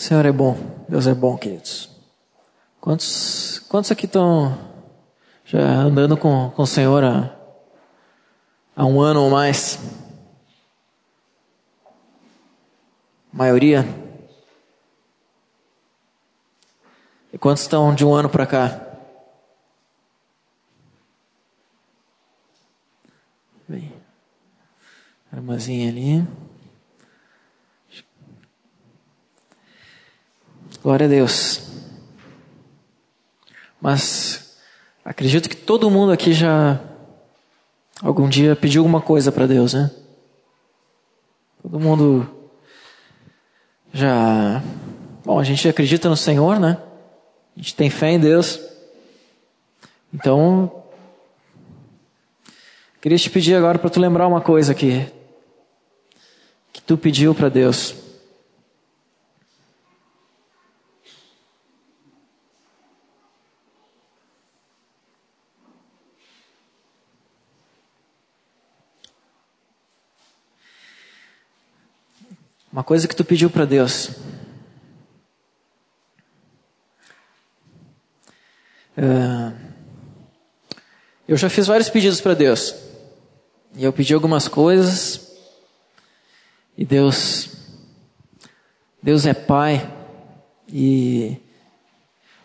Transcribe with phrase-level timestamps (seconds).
[0.00, 0.56] O Senhor é bom,
[0.88, 1.90] Deus é bom, queridos.
[2.80, 4.58] Quantos, quantos aqui estão
[5.44, 7.30] já andando com, com o Senhor há,
[8.74, 9.78] há um ano ou mais?
[13.30, 13.84] maioria?
[17.30, 18.80] E quantos estão de um ano para cá?
[23.68, 23.92] Bem,
[25.30, 26.49] irmãzinha ali.
[30.82, 31.60] Glória a Deus.
[33.78, 34.56] Mas
[35.04, 36.80] acredito que todo mundo aqui já
[38.00, 39.90] algum dia pediu alguma coisa para Deus, né?
[41.62, 42.26] Todo mundo
[43.92, 44.62] já.
[45.22, 46.78] Bom, a gente acredita no Senhor, né?
[47.54, 48.58] A gente tem fé em Deus.
[50.14, 50.82] Então,
[53.02, 55.06] queria te pedir agora para tu lembrar uma coisa aqui
[56.72, 58.09] que tu pediu para Deus.
[72.72, 74.10] Uma coisa que tu pediu para Deus.
[78.96, 79.52] Uh,
[81.26, 82.74] eu já fiz vários pedidos para Deus.
[83.74, 85.36] E eu pedi algumas coisas.
[86.78, 87.50] E Deus,
[89.02, 89.92] Deus é Pai.
[90.68, 91.38] E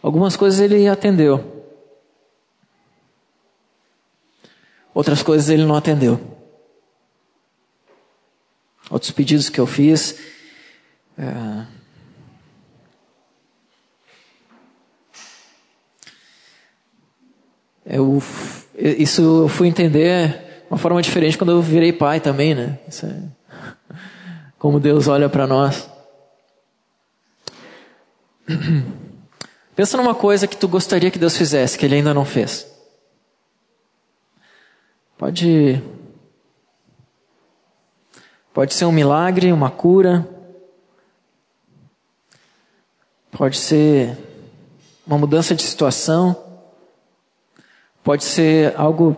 [0.01, 1.63] algumas coisas Ele atendeu.
[4.91, 6.34] Outras coisas Ele não atendeu
[8.89, 10.19] outros pedidos que eu fiz.
[11.17, 11.65] É...
[17.85, 18.21] Eu,
[18.75, 22.79] isso eu fui entender uma forma diferente quando eu virei pai também, né?
[22.87, 23.95] É
[24.57, 25.89] como Deus olha para nós.
[29.75, 32.65] Pensa numa coisa que tu gostaria que Deus fizesse, que Ele ainda não fez.
[35.17, 35.81] Pode
[38.55, 40.25] Pode ser um milagre, uma cura.
[43.29, 44.17] Pode ser
[45.05, 46.41] uma mudança de situação.
[48.01, 49.17] Pode ser algo.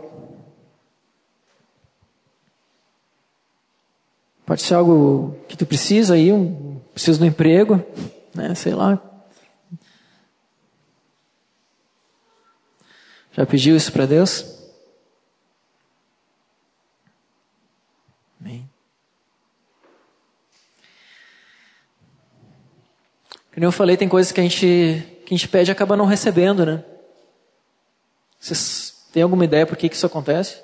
[4.43, 7.79] Pode ser algo que tu precisa aí, um, precisa do emprego,
[8.33, 8.55] né?
[8.55, 8.99] Sei lá.
[13.33, 14.56] Já pediu isso para Deus?
[23.57, 26.05] Como eu falei, tem coisas que a gente, que a gente pede e acaba não
[26.05, 26.85] recebendo, né?
[28.39, 30.61] Vocês têm alguma ideia por que, que isso acontece?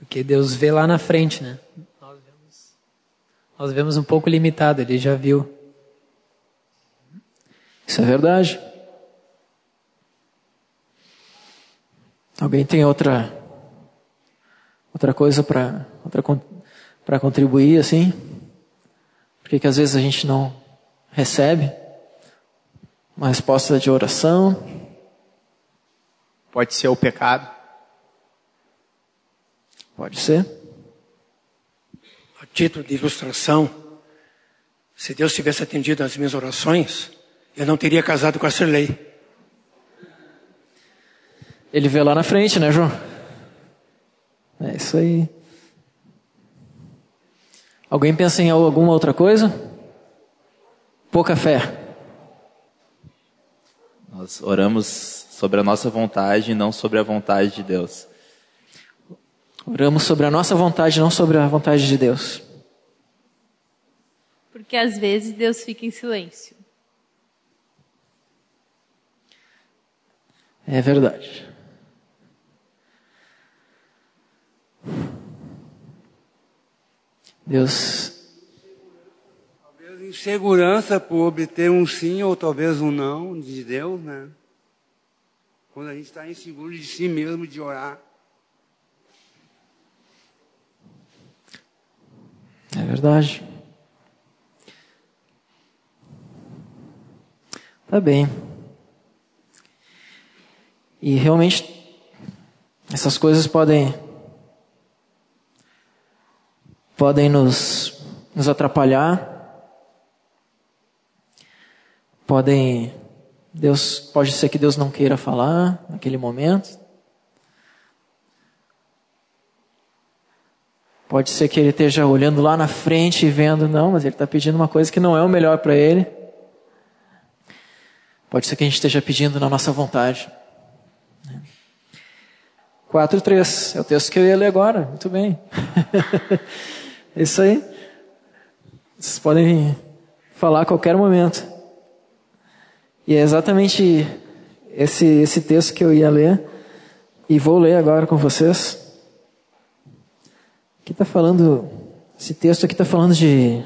[0.00, 1.60] Porque Deus vê lá na frente, né?
[2.00, 2.72] Nós vemos,
[3.56, 5.48] nós vemos um pouco limitado, Ele já viu.
[7.86, 8.60] Isso é verdade.
[12.38, 13.32] Alguém tem outra
[14.92, 16.22] outra coisa para outra
[17.04, 18.12] para contribuir assim?
[19.40, 20.54] Por que, que às vezes a gente não
[21.12, 21.72] recebe
[23.16, 24.60] uma resposta de oração?
[26.50, 27.48] Pode ser o pecado.
[29.96, 30.44] Pode ser.
[32.42, 33.70] A título de ilustração,
[34.94, 37.12] se Deus tivesse atendido as minhas orações,
[37.56, 39.05] eu não teria casado com a Sirlei.
[41.72, 42.90] Ele vê lá na frente, né, João?
[44.60, 45.28] É isso aí.
[47.88, 49.52] Alguém pensa em alguma outra coisa?
[51.10, 51.60] Pouca fé.
[54.10, 54.86] Nós oramos
[55.30, 58.08] sobre a nossa vontade e não sobre a vontade de Deus.
[59.66, 62.42] Oramos sobre a nossa vontade, não sobre a vontade de Deus.
[64.52, 66.56] Porque às vezes Deus fica em silêncio.
[70.66, 71.46] É verdade.
[77.46, 78.12] Deus.
[79.62, 84.28] Talvez insegurança por obter um sim ou talvez um não de Deus, né?
[85.72, 88.00] Quando a gente está inseguro de si mesmo, de orar.
[92.76, 93.42] É verdade.
[97.88, 98.26] Tá bem.
[101.00, 101.76] E realmente
[102.92, 103.94] essas coisas podem
[106.96, 108.04] podem nos,
[108.34, 109.34] nos atrapalhar,
[112.26, 112.92] podem.
[113.52, 116.78] Deus, pode ser que Deus não queira falar naquele momento.
[121.08, 124.26] Pode ser que ele esteja olhando lá na frente e vendo, não, mas ele está
[124.26, 126.06] pedindo uma coisa que não é o melhor para ele.
[128.28, 130.30] Pode ser que a gente esteja pedindo na nossa vontade.
[132.92, 135.38] 4.3 é o texto que eu ia ler agora, muito bem.
[137.22, 137.64] isso aí.
[138.98, 139.76] Vocês podem
[140.34, 141.46] falar a qualquer momento.
[143.06, 144.06] E é exatamente
[144.70, 146.44] esse, esse texto que eu ia ler.
[147.28, 148.86] E vou ler agora com vocês.
[150.82, 151.68] Aqui está falando,
[152.18, 153.62] esse texto aqui está falando de,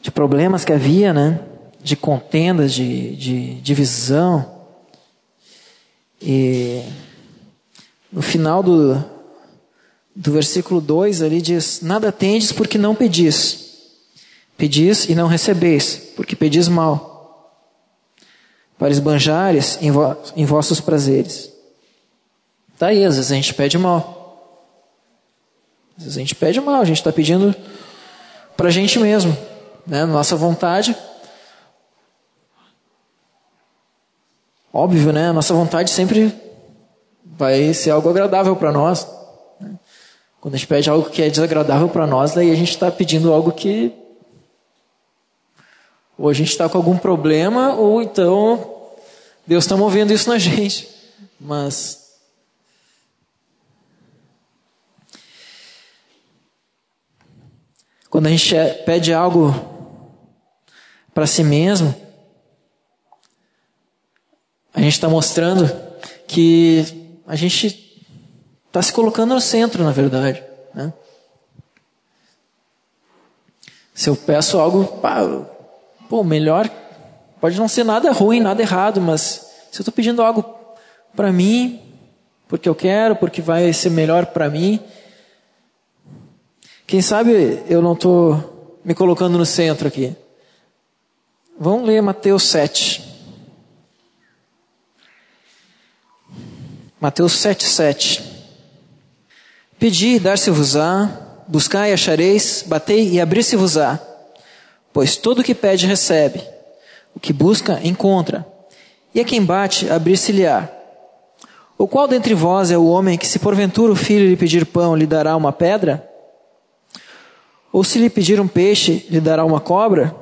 [0.00, 1.40] de problemas que havia, né?
[1.82, 4.60] De contendas, de, de divisão.
[6.22, 6.82] E
[8.12, 9.04] no final do,
[10.14, 13.70] do versículo 2 ali diz: Nada tendes porque não pedis.
[14.56, 17.56] Pedis e não recebeis, porque pedis mal,
[18.78, 21.50] para esbanjares em, vo, em vossos prazeres.
[22.78, 24.20] Tá aí, às vezes a gente pede mal.
[25.96, 27.54] Às vezes a gente pede mal, a gente está pedindo
[28.56, 29.36] para a gente mesmo,
[29.86, 30.04] né?
[30.04, 30.94] Nossa vontade.
[34.72, 35.32] Óbvio, né?
[35.32, 36.34] Nossa vontade sempre
[37.24, 39.19] vai ser algo agradável para nós.
[40.40, 43.32] Quando a gente pede algo que é desagradável para nós, daí a gente está pedindo
[43.32, 43.92] algo que
[46.16, 48.76] ou a gente está com algum problema, ou então
[49.46, 50.88] Deus está movendo isso na gente.
[51.40, 52.00] Mas
[58.10, 59.54] Quando a gente é, pede algo
[61.14, 61.94] para si mesmo,
[64.74, 65.70] a gente está mostrando
[66.26, 66.84] que
[67.24, 67.89] a gente
[68.70, 70.42] está se colocando no centro, na verdade.
[70.72, 70.92] Né?
[73.92, 75.18] Se eu peço algo, pá,
[76.08, 76.70] pô, melhor,
[77.40, 79.20] pode não ser nada ruim, nada errado, mas
[79.72, 80.44] se eu estou pedindo algo
[81.16, 81.82] para mim,
[82.46, 84.80] porque eu quero, porque vai ser melhor para mim,
[86.86, 90.16] quem sabe eu não estou me colocando no centro aqui.
[91.58, 93.10] Vamos ler Mateus 7.
[97.00, 98.29] Mateus 7, 7.
[99.80, 101.08] Pedi dar-se-vos-á,
[101.48, 103.98] buscai e achareis, batei e abrir-se-vos-á.
[104.92, 106.46] Pois todo o que pede recebe,
[107.14, 108.46] o que busca encontra,
[109.14, 110.68] e a quem bate abrir-se-lhe-á.
[111.78, 114.94] O qual dentre vós é o homem que, se porventura o filho lhe pedir pão,
[114.94, 116.06] lhe dará uma pedra?
[117.72, 120.14] Ou se lhe pedir um peixe, lhe dará uma cobra?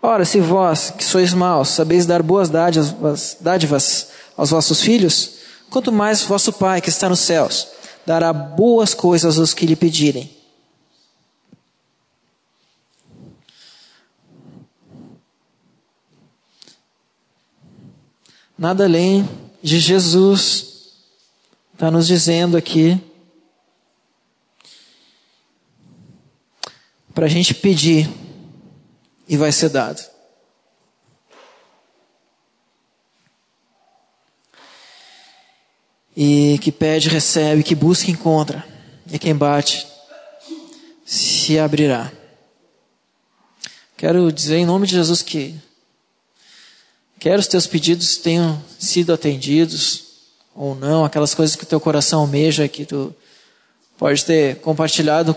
[0.00, 5.41] Ora, se vós, que sois maus, sabeis dar boas dádivas, dádivas aos vossos filhos,
[5.72, 7.66] quanto mais vosso Pai, que está nos céus,
[8.06, 10.30] dará boas coisas aos que lhe pedirem.
[18.56, 19.28] Nada além
[19.62, 20.92] de Jesus
[21.72, 23.00] está nos dizendo aqui
[27.14, 28.08] para a gente pedir
[29.26, 30.11] e vai ser dado.
[36.16, 38.64] E que pede, recebe, que busca, encontra.
[39.10, 39.86] E quem bate,
[41.04, 42.12] se abrirá.
[43.96, 45.54] Quero dizer em nome de Jesus que
[47.18, 50.04] quer os teus pedidos tenham sido atendidos
[50.54, 53.14] ou não, aquelas coisas que o teu coração almeja, que tu
[53.96, 55.36] pode ter compartilhado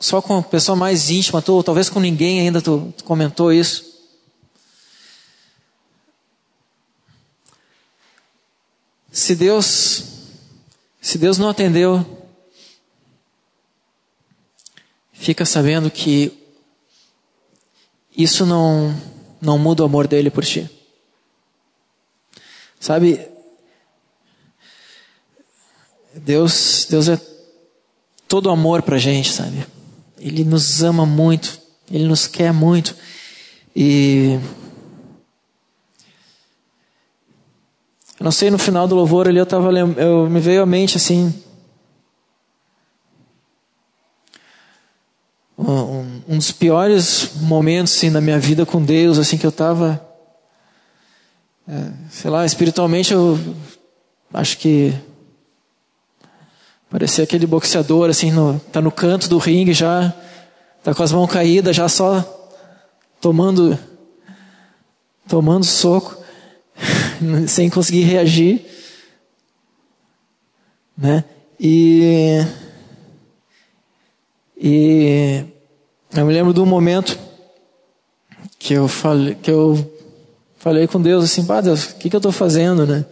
[0.00, 3.52] só com a pessoa mais íntima, tu, ou talvez com ninguém ainda tu, tu comentou
[3.52, 3.87] isso.
[9.18, 10.04] Se Deus,
[11.00, 12.06] se Deus não atendeu,
[15.12, 16.32] fica sabendo que
[18.16, 18.94] isso não,
[19.40, 20.70] não muda o amor dele por ti.
[22.78, 23.28] Sabe,
[26.14, 27.20] Deus, Deus é
[28.28, 29.66] todo amor pra gente, sabe?
[30.16, 31.60] Ele nos ama muito,
[31.90, 32.94] Ele nos quer muito.
[33.74, 34.38] E.
[38.18, 40.96] Eu não sei, no final do louvor ali eu tava eu me veio à mente
[40.96, 41.32] assim.
[45.56, 50.00] Um, um dos piores momentos assim, na minha vida com Deus, assim, que eu estava.
[51.68, 53.38] É, sei lá, espiritualmente eu
[54.32, 54.94] acho que
[56.90, 60.12] Parecia aquele boxeador, assim, no, tá no canto do ringue já,
[60.82, 62.24] tá com as mãos caídas, já só
[63.20, 63.78] tomando,
[65.28, 66.16] tomando soco,
[67.48, 68.64] sem conseguir reagir,
[70.96, 71.24] né?
[71.60, 72.40] E,
[74.56, 75.44] e
[76.14, 77.18] eu me lembro de um momento
[78.58, 79.92] que eu falei, que eu
[80.56, 83.04] falei com Deus assim, Pá, Deus, o que, que eu estou fazendo, né?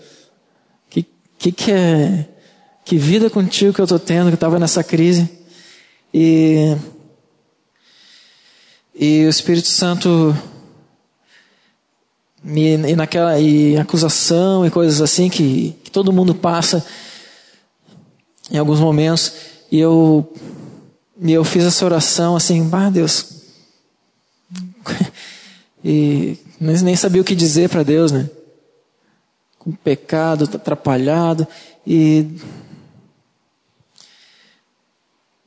[0.90, 1.06] Que,
[1.38, 2.28] que, que é
[2.86, 5.28] que vida contigo que eu estou tendo, que estava nessa crise.
[6.14, 6.76] E,
[8.94, 10.34] e o Espírito Santo
[12.46, 16.86] me, e naquela e acusação e coisas assim que, que todo mundo passa
[18.50, 19.32] em alguns momentos.
[19.70, 20.32] E eu
[21.20, 23.42] e eu fiz essa oração assim, ah Deus,
[25.84, 28.30] e nem sabia o que dizer para Deus, né?
[29.58, 31.48] Com pecado, atrapalhado.
[31.84, 32.28] E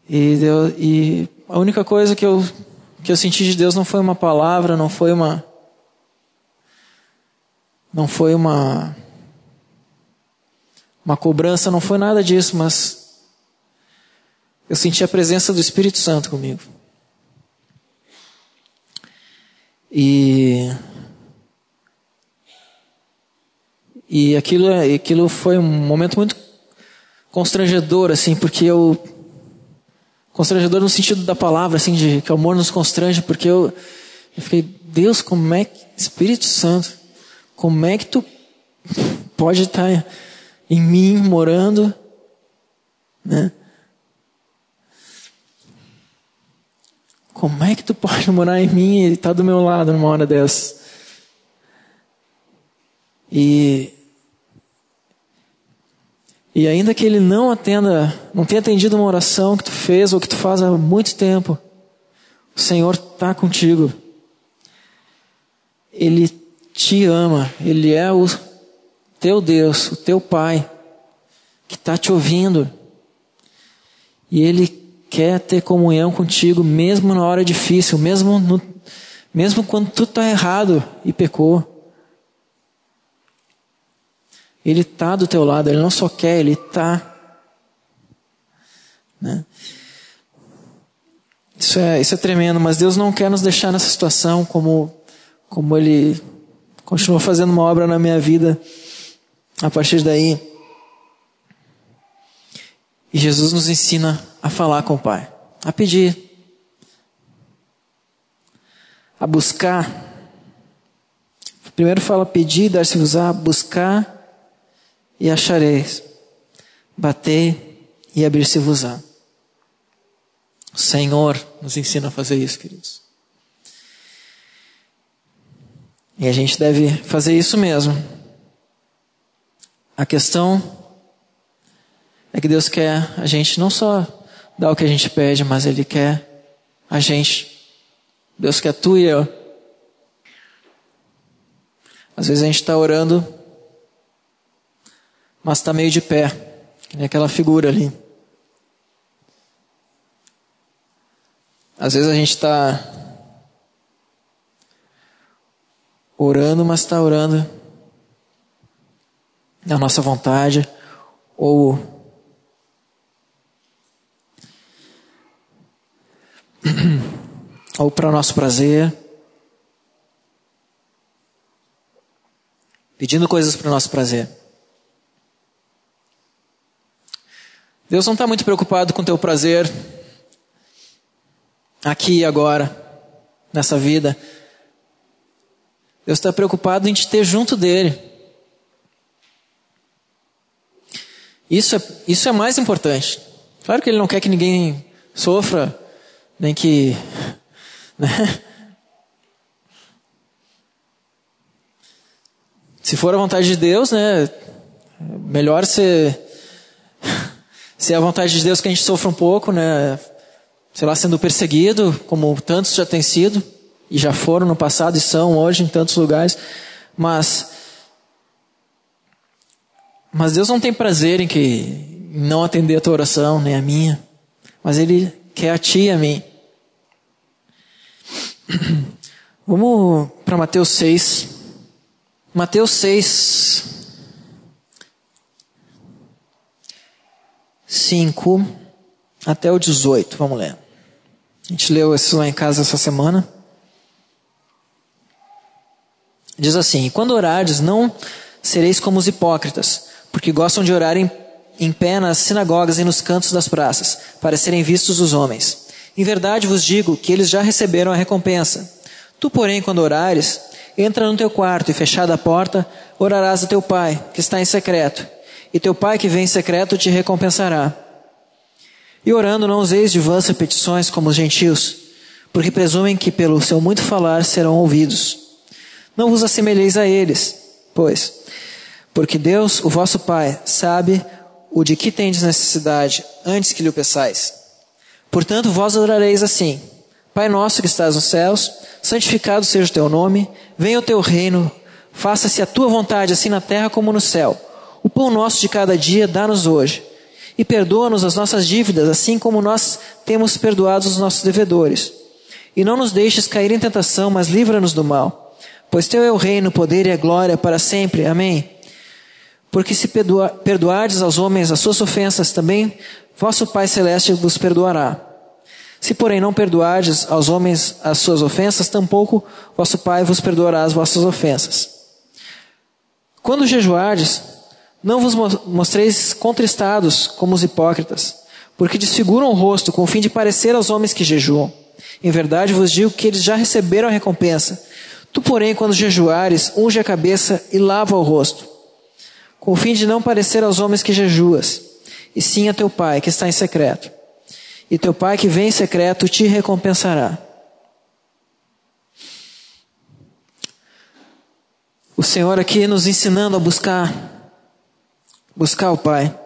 [0.09, 2.43] e, Deus, e a única coisa que eu
[3.01, 5.45] que eu senti de Deus não foi uma palavra, não foi uma
[7.93, 8.95] não foi uma
[11.03, 13.19] uma cobrança, não foi nada disso, mas
[14.69, 16.59] eu senti a presença do Espírito Santo comigo.
[19.91, 20.71] E
[24.07, 26.35] e aquilo aquilo foi um momento muito
[27.31, 29.01] constrangedor assim, porque eu
[30.31, 33.73] constrangedor no sentido da palavra assim de que o amor nos constrange, porque eu
[34.37, 36.98] eu fiquei, Deus, como é que Espírito Santo
[37.59, 38.23] como é que tu
[39.35, 40.05] pode estar
[40.69, 41.93] em mim morando,
[43.23, 43.51] né?
[47.33, 50.25] Como é que tu pode morar em mim e estar do meu lado numa hora
[50.25, 50.79] dessa?
[53.29, 53.93] E
[56.55, 60.21] e ainda que ele não atenda, não tenha atendido uma oração que tu fez ou
[60.21, 61.57] que tu faz há muito tempo,
[62.55, 63.91] o Senhor está contigo.
[65.91, 66.39] Ele
[66.79, 68.25] te ama, Ele é o
[69.19, 70.67] teu Deus, o teu Pai,
[71.67, 72.71] que está te ouvindo.
[74.31, 74.65] E Ele
[75.09, 78.61] quer ter comunhão contigo, mesmo na hora difícil, mesmo, no,
[79.33, 81.91] mesmo quando tu está errado e pecou.
[84.63, 87.13] Ele está do teu lado, Ele não só quer, Ele está.
[89.19, 89.43] Né?
[91.57, 94.95] Isso é, isso é tremendo, mas Deus não quer nos deixar nessa situação como,
[95.49, 96.38] como Ele
[96.89, 98.59] continuou fazendo uma obra na minha vida
[99.61, 100.39] a partir daí.
[103.13, 105.31] E Jesus nos ensina a falar com o Pai,
[105.63, 106.17] a pedir,
[109.19, 109.87] a buscar.
[111.75, 114.17] Primeiro fala pedir, dar-se-vos-á, buscar
[115.19, 116.01] e achareis,
[116.97, 118.99] bater e abrir-se-vos-á.
[120.73, 123.08] O Senhor nos ensina a fazer isso, queridos.
[126.19, 127.93] E a gente deve fazer isso mesmo.
[129.95, 130.61] A questão
[132.33, 134.05] é que Deus quer a gente não só
[134.57, 136.43] dar o que a gente pede, mas Ele quer
[136.89, 137.73] a gente.
[138.37, 139.25] Deus quer tu e eu.
[142.17, 143.25] Às vezes a gente está orando,
[145.41, 146.29] mas está meio de pé,
[146.89, 147.89] que nem aquela figura ali.
[151.77, 152.98] Às vezes a gente está
[156.21, 157.49] orando, mas está orando
[159.65, 160.67] na nossa vontade
[161.37, 161.79] ou
[167.79, 168.93] ou para nosso prazer,
[172.97, 174.27] pedindo coisas para o nosso prazer.
[177.89, 179.71] Deus não está muito preocupado com o teu prazer
[181.85, 182.75] aqui e agora,
[183.53, 184.17] nessa vida.
[186.09, 187.95] Deus está preocupado em te ter junto dele.
[191.47, 193.21] Isso é, isso é mais importante.
[193.63, 195.79] Claro que ele não quer que ninguém sofra,
[196.39, 196.97] nem que.
[197.99, 198.07] Né?
[202.81, 204.27] Se for a vontade de Deus, né?
[204.99, 206.19] Melhor ser.
[207.77, 209.99] Se é a vontade de Deus que a gente sofra um pouco, né?
[210.73, 213.43] Sei lá, sendo perseguido, como tantos já têm sido
[213.89, 216.37] e já foram no passado e são hoje em tantos lugares,
[216.97, 217.51] mas
[220.11, 221.39] mas Deus não tem prazer em que
[222.11, 224.03] em não atender a tua oração, nem a minha,
[224.63, 226.23] mas ele quer a ti e a mim.
[229.45, 231.29] Vamos para Mateus 6.
[232.33, 233.79] Mateus 6
[237.69, 238.45] 5
[239.25, 240.53] até o 18, vamos ler.
[240.53, 240.57] A
[241.47, 243.27] gente leu isso lá em casa essa semana.
[246.39, 247.91] Diz assim: Quando orardes, não
[248.41, 251.11] sereis como os hipócritas, porque gostam de orar em,
[251.59, 255.67] em pé nas sinagogas e nos cantos das praças, para serem vistos dos homens.
[255.97, 258.77] Em verdade vos digo que eles já receberam a recompensa.
[259.19, 260.39] Tu, porém, quando orares,
[260.77, 262.65] entra no teu quarto e, fechada a porta,
[262.97, 265.05] orarás a teu pai, que está em secreto.
[265.53, 267.75] e teu Pai que vem em secreto te recompensará.
[269.05, 271.75] E orando, não useis de vãs repetições como os gentios,
[272.31, 275.28] porque presumem que pelo seu muito falar serão ouvidos.
[275.99, 277.35] Não vos assemelheis a eles,
[277.73, 278.13] pois,
[278.93, 281.05] porque Deus, o vosso Pai, sabe
[281.51, 284.33] o de que tendes necessidade antes que lhe o peçais.
[285.11, 286.61] Portanto, vós adorareis assim:
[287.13, 288.49] Pai nosso que estás nos céus,
[288.81, 291.51] santificado seja o teu nome, venha o teu reino,
[291.91, 294.39] faça-se a tua vontade, assim na terra como no céu.
[294.81, 296.81] O pão nosso de cada dia dá-nos hoje.
[297.37, 301.91] E perdoa-nos as nossas dívidas, assim como nós temos perdoado os nossos devedores.
[302.55, 305.25] E não nos deixes cair em tentação, mas livra-nos do mal.
[305.71, 308.05] Pois teu é o reino, o poder e a glória para sempre.
[308.05, 308.49] Amém.
[309.51, 312.77] Porque se perdoardes aos homens as suas ofensas, também
[313.17, 314.99] vosso Pai Celeste vos perdoará.
[315.81, 319.23] Se, porém, não perdoardes aos homens as suas ofensas, tampouco
[319.55, 321.69] vosso Pai vos perdoará as vossas ofensas.
[323.21, 324.21] Quando jejuardes,
[324.83, 328.15] não vos mostreis contristados como os hipócritas,
[328.57, 331.51] porque desfiguram o rosto com o fim de parecer aos homens que jejuam.
[332.03, 334.61] Em verdade vos digo que eles já receberam a recompensa.
[335.11, 338.47] Tu, porém, quando jejuares, unge a cabeça e lava o rosto,
[339.39, 341.61] com o fim de não parecer aos homens que jejuas,
[342.15, 343.91] e sim a teu Pai que está em secreto.
[344.69, 347.17] E teu Pai que vem em secreto te recompensará.
[351.97, 353.91] O Senhor aqui nos ensinando a buscar,
[355.35, 356.17] buscar o Pai.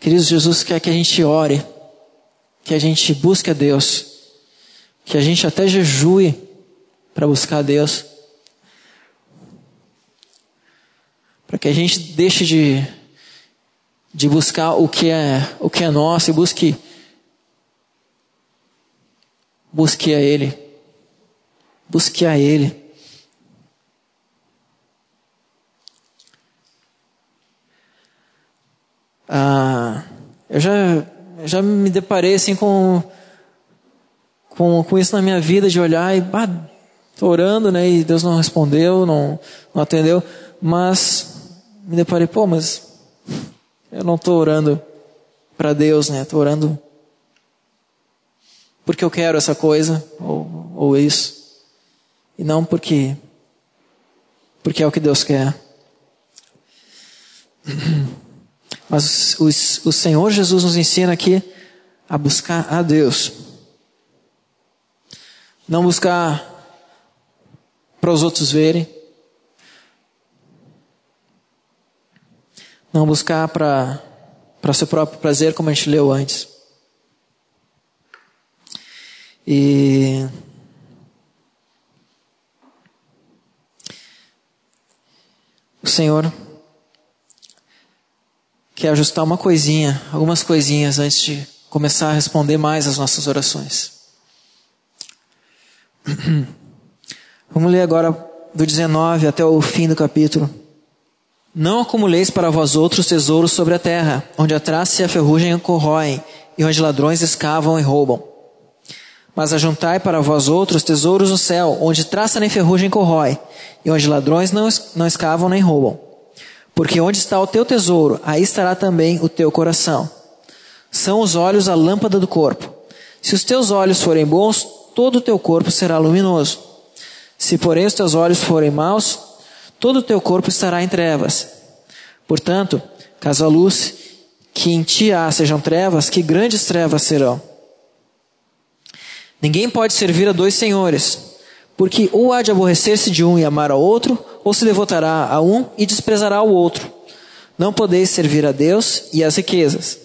[0.00, 1.64] Queridos, Jesus quer que a gente ore,
[2.64, 4.11] que a gente busque a Deus,
[5.04, 6.34] que a gente até jejue
[7.14, 8.04] para buscar Deus,
[11.46, 12.86] para que a gente deixe de,
[14.12, 16.76] de buscar o que é o que é nosso e busque
[19.72, 20.56] busque a Ele,
[21.88, 22.82] busque a Ele.
[29.34, 30.04] Ah,
[30.50, 30.70] eu já,
[31.46, 33.02] já me deparei assim com,
[34.56, 36.48] com, com isso na minha vida, de olhar e, ah,
[37.20, 39.38] orando, né, e Deus não respondeu, não,
[39.74, 40.22] não atendeu,
[40.60, 41.34] mas
[41.84, 42.82] me deparei, pô, mas
[43.90, 44.80] eu não estou orando
[45.56, 46.78] para Deus, né, estou orando
[48.84, 51.62] porque eu quero essa coisa, ou, ou isso,
[52.36, 53.16] e não porque,
[54.62, 55.54] porque é o que Deus quer.
[58.88, 61.42] Mas o, o Senhor Jesus nos ensina aqui
[62.08, 63.51] a buscar a Deus.
[65.72, 66.46] Não buscar
[67.98, 68.86] para os outros verem.
[72.92, 73.98] Não buscar para
[74.60, 76.46] para seu próprio prazer, como a gente leu antes.
[79.46, 80.28] E
[85.82, 86.30] o Senhor
[88.74, 94.01] quer ajustar uma coisinha, algumas coisinhas antes de começar a responder mais as nossas orações.
[97.50, 98.16] Vamos ler agora
[98.54, 100.48] do 19 até o fim do capítulo.
[101.54, 105.58] Não acumuleis para vós outros tesouros sobre a terra, onde a traça e a ferrugem
[105.58, 106.22] corroem,
[106.56, 108.22] e onde ladrões escavam e roubam.
[109.36, 113.38] Mas ajuntai para vós outros tesouros no céu, onde traça nem ferrugem corrói,
[113.84, 115.98] e onde ladrões não, não escavam nem roubam.
[116.74, 120.08] Porque onde está o teu tesouro, aí estará também o teu coração.
[120.90, 122.72] São os olhos a lâmpada do corpo.
[123.20, 126.60] Se os teus olhos forem bons, todo o teu corpo será luminoso.
[127.36, 129.18] Se, porém, os teus olhos forem maus,
[129.80, 131.48] todo o teu corpo estará em trevas.
[132.26, 132.80] Portanto,
[133.18, 133.94] caso a luz
[134.54, 137.40] que em ti há sejam trevas, que grandes trevas serão.
[139.40, 141.18] Ninguém pode servir a dois senhores,
[141.76, 145.40] porque ou há de aborrecer-se de um e amar ao outro, ou se devotará a
[145.40, 146.92] um e desprezará o outro.
[147.58, 149.98] Não podeis servir a Deus e às riquezas.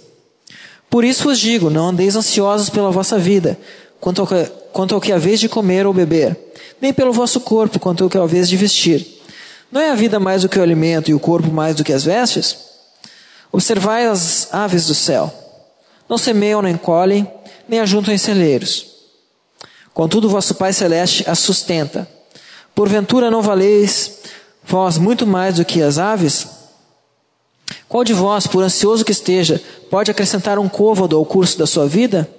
[0.90, 3.60] Por isso vos digo: não andeis ansiosos pela vossa vida,
[4.00, 6.38] quanto ao, que, quanto ao que haveis de comer ou beber,
[6.82, 9.06] nem pelo vosso corpo, quanto ao que haveis de vestir.
[9.72, 11.92] Não é a vida mais do que o alimento e o corpo mais do que
[11.92, 12.58] as vestes?
[13.52, 15.34] Observai as aves do céu.
[16.08, 17.28] Não semeiam nem colhem,
[17.68, 18.86] nem ajuntam em celeiros.
[19.94, 22.08] Contudo, vosso Pai Celeste as sustenta.
[22.76, 24.20] Porventura não valeis
[24.64, 26.48] vós muito mais do que as aves?
[27.90, 31.88] Qual de vós, por ansioso que esteja, pode acrescentar um côvado ao curso da sua
[31.88, 32.30] vida?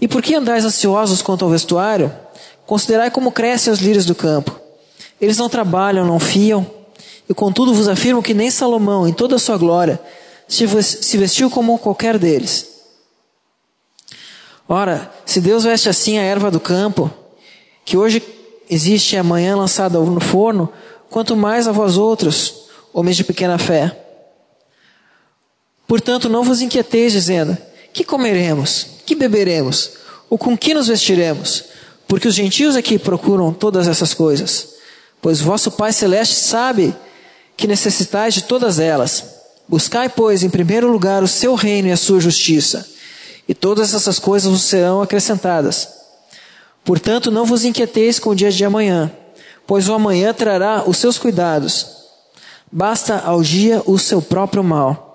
[0.00, 2.12] E por que andais ansiosos quanto ao vestuário?
[2.66, 4.58] Considerai como crescem os lírios do campo.
[5.20, 6.66] Eles não trabalham, não fiam,
[7.28, 10.00] e contudo vos afirmo que nem Salomão, em toda a sua glória,
[10.46, 10.66] se
[11.16, 12.68] vestiu como qualquer deles.
[14.68, 17.10] Ora, se Deus veste assim a erva do campo,
[17.84, 18.22] que hoje
[18.68, 20.72] existe amanhã lançada no forno,
[21.08, 23.96] quanto mais a vós outros, homens de pequena fé.
[25.86, 27.56] Portanto, não vos inquieteis dizendo:
[27.92, 29.92] que comeremos, que beberemos,
[30.28, 31.64] ou com que nos vestiremos?
[32.08, 34.74] Porque os gentios aqui procuram todas essas coisas.
[35.22, 36.94] Pois vosso Pai Celeste sabe
[37.56, 39.24] que necessitais de todas elas.
[39.68, 42.86] Buscai, pois, em primeiro lugar o seu reino e a sua justiça,
[43.48, 45.88] e todas essas coisas vos serão acrescentadas.
[46.84, 49.10] Portanto, não vos inquieteis com o dia de amanhã,
[49.66, 51.86] pois o amanhã trará os seus cuidados.
[52.70, 55.05] Basta ao dia o seu próprio mal.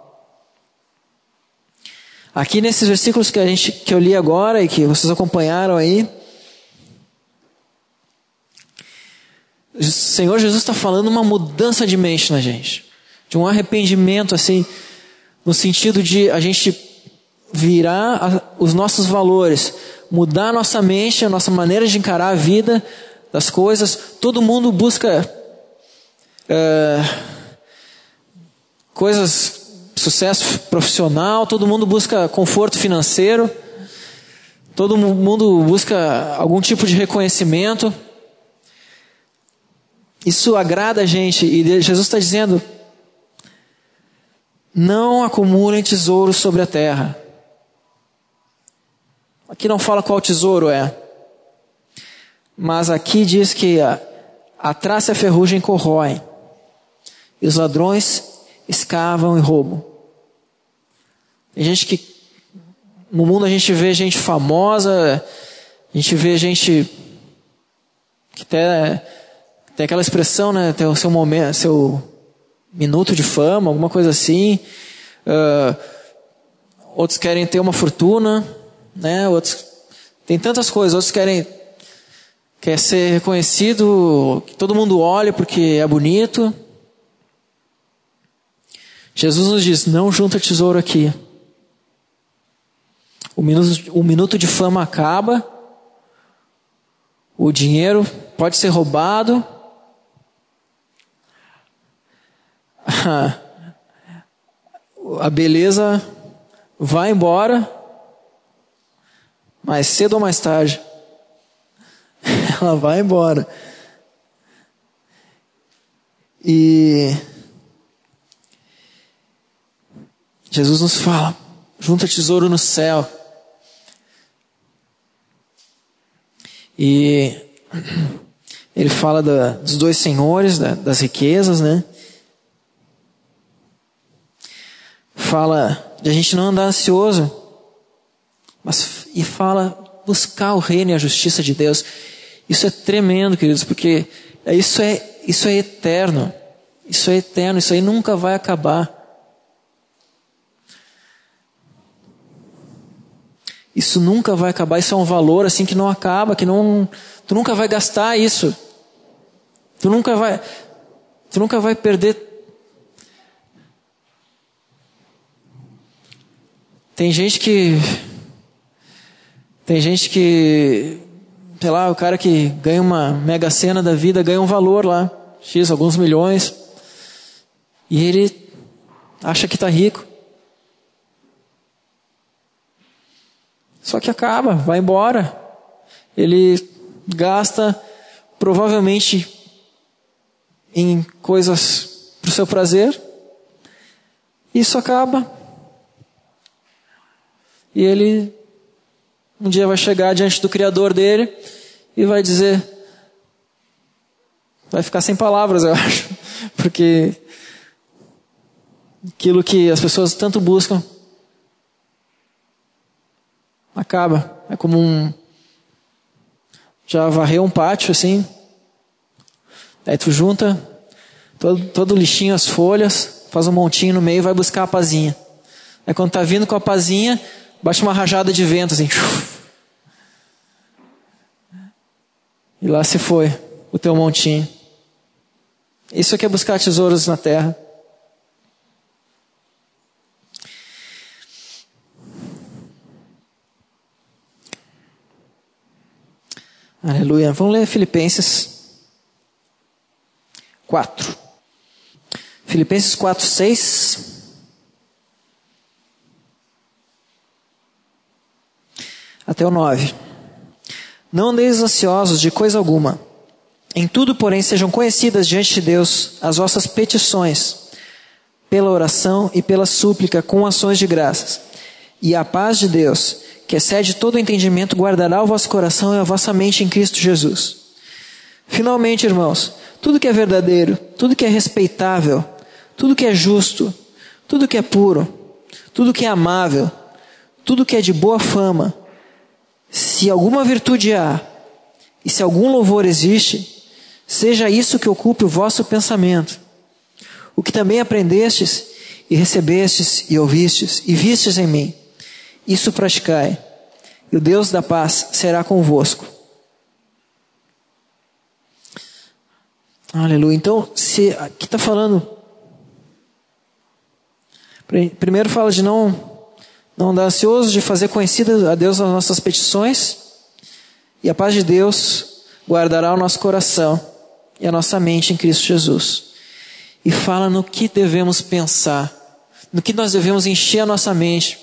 [2.34, 6.08] Aqui nesses versículos que a gente que eu li agora e que vocês acompanharam aí,
[9.74, 12.86] o Senhor Jesus está falando uma mudança de mente na gente,
[13.30, 14.66] de um arrependimento assim,
[15.46, 16.74] no sentido de a gente
[17.52, 19.74] virar os nossos valores,
[20.10, 22.82] mudar a nossa mente, a nossa maneira de encarar a vida,
[23.32, 23.98] das coisas.
[24.22, 25.30] Todo mundo busca
[26.48, 27.04] é,
[28.94, 29.61] coisas
[30.02, 33.50] sucesso profissional, todo mundo busca conforto financeiro,
[34.76, 37.94] todo mundo busca algum tipo de reconhecimento.
[40.26, 42.62] Isso agrada a gente e Jesus está dizendo:
[44.74, 47.18] não acumulem tesouros sobre a terra.
[49.48, 50.96] Aqui não fala qual tesouro é,
[52.58, 54.00] mas aqui diz que a,
[54.58, 56.22] a traça e a ferrugem corroem,
[57.42, 58.31] e os ladrões
[58.68, 59.84] escavam e roubam.
[61.54, 62.12] Tem gente que.
[63.12, 65.24] No mundo a gente vê gente famosa,
[65.94, 66.90] a gente vê gente
[68.34, 69.06] que até
[69.76, 70.74] tem aquela expressão, né?
[70.74, 72.02] Tem o seu momento, seu
[72.74, 74.60] minuto de fama, alguma coisa assim.
[75.26, 75.76] Uh,
[76.96, 78.48] outros querem ter uma fortuna,
[78.96, 79.28] né?
[79.28, 79.66] Outros
[80.26, 80.94] tem tantas coisas.
[80.94, 81.46] Outros querem
[82.62, 86.54] quer ser reconhecido, que todo mundo olhe porque é bonito.
[89.14, 91.14] Jesus nos diz: não junta tesouro aqui.
[93.36, 95.46] O minuto, o minuto de fama acaba,
[97.38, 98.06] o dinheiro
[98.38, 99.44] pode ser roubado,
[105.20, 106.02] a beleza
[106.78, 107.70] vai embora,
[109.64, 110.82] mais cedo ou mais tarde,
[112.62, 113.48] ela vai embora.
[116.44, 117.16] E
[120.52, 121.36] Jesus nos fala:
[121.80, 123.10] junta tesouro no céu.
[126.78, 127.36] E
[128.76, 131.84] ele fala da, dos dois senhores, da, das riquezas, né?
[135.16, 137.32] Fala de a gente não andar ansioso,
[138.64, 141.86] mas e fala buscar o reino e a justiça de Deus.
[142.50, 144.06] Isso é tremendo, queridos, porque
[144.46, 146.34] isso é isso é eterno.
[146.90, 149.01] Isso é eterno, isso aí nunca vai acabar.
[153.76, 156.88] Isso nunca vai acabar, isso é um valor assim que não acaba, que não
[157.26, 158.56] tu nunca vai gastar isso.
[159.80, 160.42] Tu nunca vai
[161.32, 162.32] tu nunca vai perder
[167.02, 167.80] Tem gente que
[169.66, 171.00] tem gente que
[171.60, 175.10] sei lá, o cara que ganha uma mega cena da vida ganha um valor lá,
[175.42, 176.54] X, alguns milhões.
[177.90, 178.50] E ele
[179.24, 180.06] acha que está rico.
[183.82, 185.40] Só que acaba, vai embora.
[186.16, 186.70] Ele
[187.08, 187.80] gasta
[188.38, 189.28] provavelmente
[190.74, 193.00] em coisas para o seu prazer.
[194.54, 195.30] Isso acaba.
[197.74, 198.34] E ele
[199.40, 201.34] um dia vai chegar diante do Criador dele
[201.98, 202.64] e vai dizer.
[204.70, 206.10] Vai ficar sem palavras, eu acho.
[206.56, 207.16] Porque
[209.08, 210.82] aquilo que as pessoas tanto buscam
[213.76, 214.38] acaba.
[214.50, 215.14] É como um.
[216.86, 218.26] Já varreu um pátio assim.
[219.86, 220.60] Aí tu junta
[221.40, 224.68] todo, todo o lixinho, as folhas, faz um montinho no meio e vai buscar a
[224.68, 225.16] pazinha.
[225.88, 227.20] Aí quando tá vindo com a pazinha,
[227.64, 228.88] bate uma rajada de vento assim.
[232.62, 233.36] E lá se foi
[233.72, 234.48] o teu montinho.
[235.92, 237.58] Isso aqui é buscar tesouros na terra.
[246.84, 247.32] Aleluia.
[247.32, 248.50] Vamos ler Filipenses
[250.66, 251.16] 4.
[252.46, 254.00] Filipenses 4, 6.
[259.28, 259.94] Até o 9.
[261.14, 263.00] Não andeis ansiosos de coisa alguma,
[263.76, 267.70] Em tudo, porém, sejam conhecidas diante de Deus as vossas petições,
[268.50, 271.51] pela oração e pela súplica, com ações de graças.
[272.02, 276.04] E a paz de Deus, que excede todo entendimento, guardará o vosso coração e a
[276.04, 277.58] vossa mente em Cristo Jesus.
[278.48, 282.24] Finalmente, irmãos, tudo que é verdadeiro, tudo que é respeitável,
[282.76, 283.74] tudo que é justo,
[284.28, 285.08] tudo que é puro,
[285.74, 286.72] tudo que é amável,
[287.46, 288.74] tudo que é de boa fama,
[289.70, 291.22] se alguma virtude há
[292.04, 293.64] e se algum louvor existe,
[294.06, 296.40] seja isso que ocupe o vosso pensamento.
[297.36, 298.66] O que também aprendestes
[299.10, 301.74] e recebestes e ouvistes e vistes em mim,
[302.52, 303.38] isso praticai,
[304.12, 306.06] e o Deus da paz será convosco.
[309.94, 310.36] Aleluia.
[310.36, 312.08] Então, se aqui está falando.
[315.00, 316.10] Primeiro fala de não
[316.78, 319.98] não andar ansioso, de fazer conhecidas a Deus as nossas petições,
[321.04, 323.80] e a paz de Deus guardará o nosso coração
[324.40, 326.12] e a nossa mente em Cristo Jesus.
[326.84, 328.92] E fala no que devemos pensar,
[329.52, 331.38] no que nós devemos encher a nossa mente.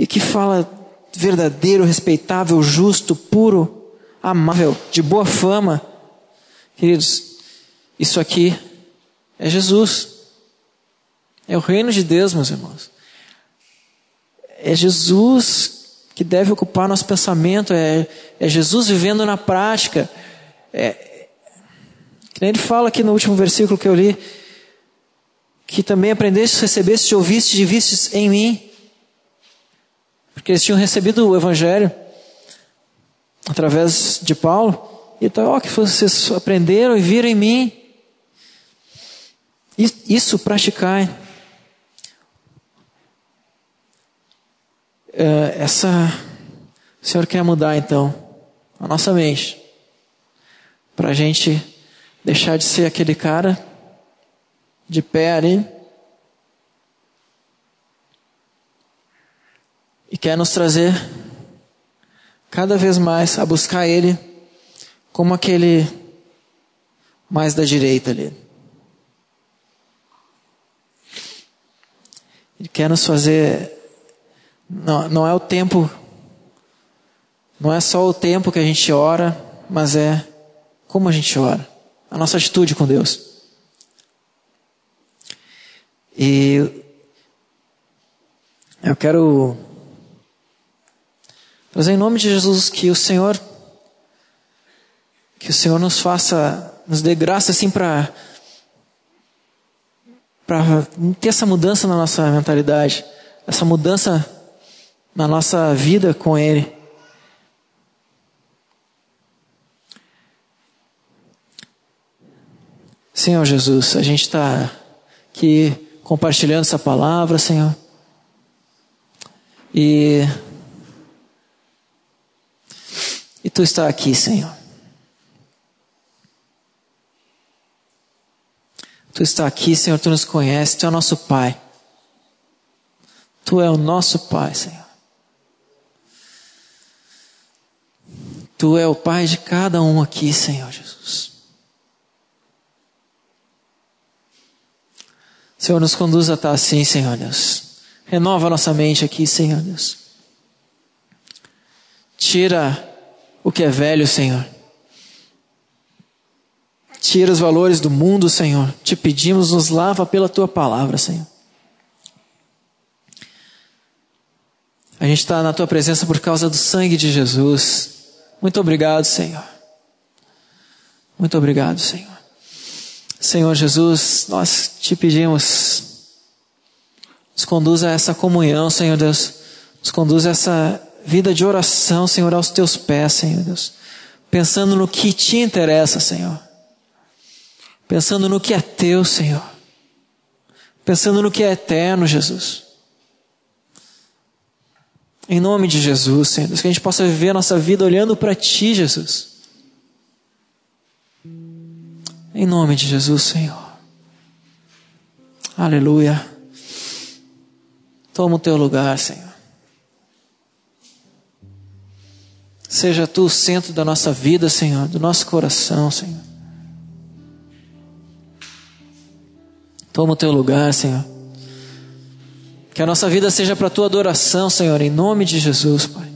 [0.00, 0.66] E que fala
[1.12, 5.82] verdadeiro, respeitável, justo, puro, amável, de boa fama.
[6.74, 7.36] Queridos,
[7.98, 8.58] isso aqui
[9.38, 10.08] é Jesus.
[11.46, 12.90] É o reino de Deus, meus irmãos.
[14.60, 18.06] É Jesus que deve ocupar nosso pensamento, é,
[18.40, 20.08] é Jesus vivendo na prática.
[20.72, 21.26] É,
[22.32, 24.16] que nem ele fala aqui no último versículo que eu li,
[25.66, 28.69] que também aprendeste, recebeste, ouviste e vistes em mim.
[30.40, 31.92] Porque eles tinham recebido o Evangelho
[33.46, 34.88] através de Paulo.
[35.20, 37.72] E então, ó, que vocês aprenderam e viram em mim.
[39.76, 41.14] Isso praticai.
[45.12, 46.10] É, essa.
[47.02, 48.14] O Senhor quer mudar então
[48.78, 49.60] a nossa mente.
[50.96, 51.62] Para a gente
[52.24, 53.62] deixar de ser aquele cara
[54.88, 55.79] de pé ali.
[60.10, 60.92] E quer nos trazer
[62.50, 64.18] cada vez mais a buscar Ele
[65.12, 65.86] como aquele
[67.30, 68.32] mais da direita ali.
[72.58, 73.72] Ele quer nos fazer.
[74.68, 75.88] Não, não é o tempo.
[77.58, 80.26] Não é só o tempo que a gente ora, mas é
[80.88, 81.66] como a gente ora.
[82.10, 83.30] A nossa atitude com Deus.
[86.18, 86.82] E
[88.82, 89.56] eu quero
[91.72, 93.40] Trazer em nome de Jesus que o Senhor,
[95.38, 98.12] que o Senhor nos faça, nos dê graça assim para
[100.44, 100.82] para
[101.20, 103.04] ter essa mudança na nossa mentalidade,
[103.46, 104.28] essa mudança
[105.14, 106.76] na nossa vida com Ele.
[113.14, 114.72] Senhor Jesus, a gente está
[115.32, 117.76] aqui compartilhando essa palavra, Senhor.
[119.72, 120.26] E
[123.50, 124.56] e tu está aqui, Senhor.
[129.12, 131.60] Tu está aqui, Senhor, tu nos conhece, tu é o nosso Pai.
[133.44, 134.86] Tu é o nosso Pai, Senhor.
[138.56, 141.32] Tu é o Pai de cada um aqui, Senhor Jesus.
[145.58, 147.80] Senhor, nos conduz a estar assim, Senhor Deus.
[148.06, 149.98] Renova nossa mente aqui, Senhor Deus.
[152.16, 152.89] Tira
[153.42, 154.44] o que é velho, Senhor.
[157.00, 158.72] Tira os valores do mundo, Senhor.
[158.84, 161.26] Te pedimos, nos lava pela tua palavra, Senhor.
[164.98, 167.90] A gente está na tua presença por causa do sangue de Jesus.
[168.40, 169.42] Muito obrigado, Senhor.
[171.18, 172.10] Muito obrigado, Senhor.
[173.18, 175.82] Senhor Jesus, nós te pedimos,
[177.34, 179.34] nos conduza a essa comunhão, Senhor Deus.
[179.80, 183.74] Nos conduza a essa vida de oração, Senhor, aos teus pés, Senhor Deus.
[184.30, 186.38] Pensando no que te interessa, Senhor.
[187.88, 189.42] Pensando no que é teu, Senhor.
[190.84, 192.62] Pensando no que é eterno, Jesus.
[195.28, 198.16] Em nome de Jesus, Senhor, Deus, que a gente possa viver a nossa vida olhando
[198.16, 199.28] para Ti, Jesus.
[202.34, 203.70] Em nome de Jesus, Senhor.
[205.56, 206.26] Aleluia.
[208.14, 209.29] Toma o teu lugar, Senhor.
[212.70, 216.20] Seja tu o centro da nossa vida, Senhor, do nosso coração, Senhor.
[219.92, 221.04] Toma o teu lugar, Senhor.
[222.72, 226.08] Que a nossa vida seja para a tua adoração, Senhor, em nome de Jesus, Pai.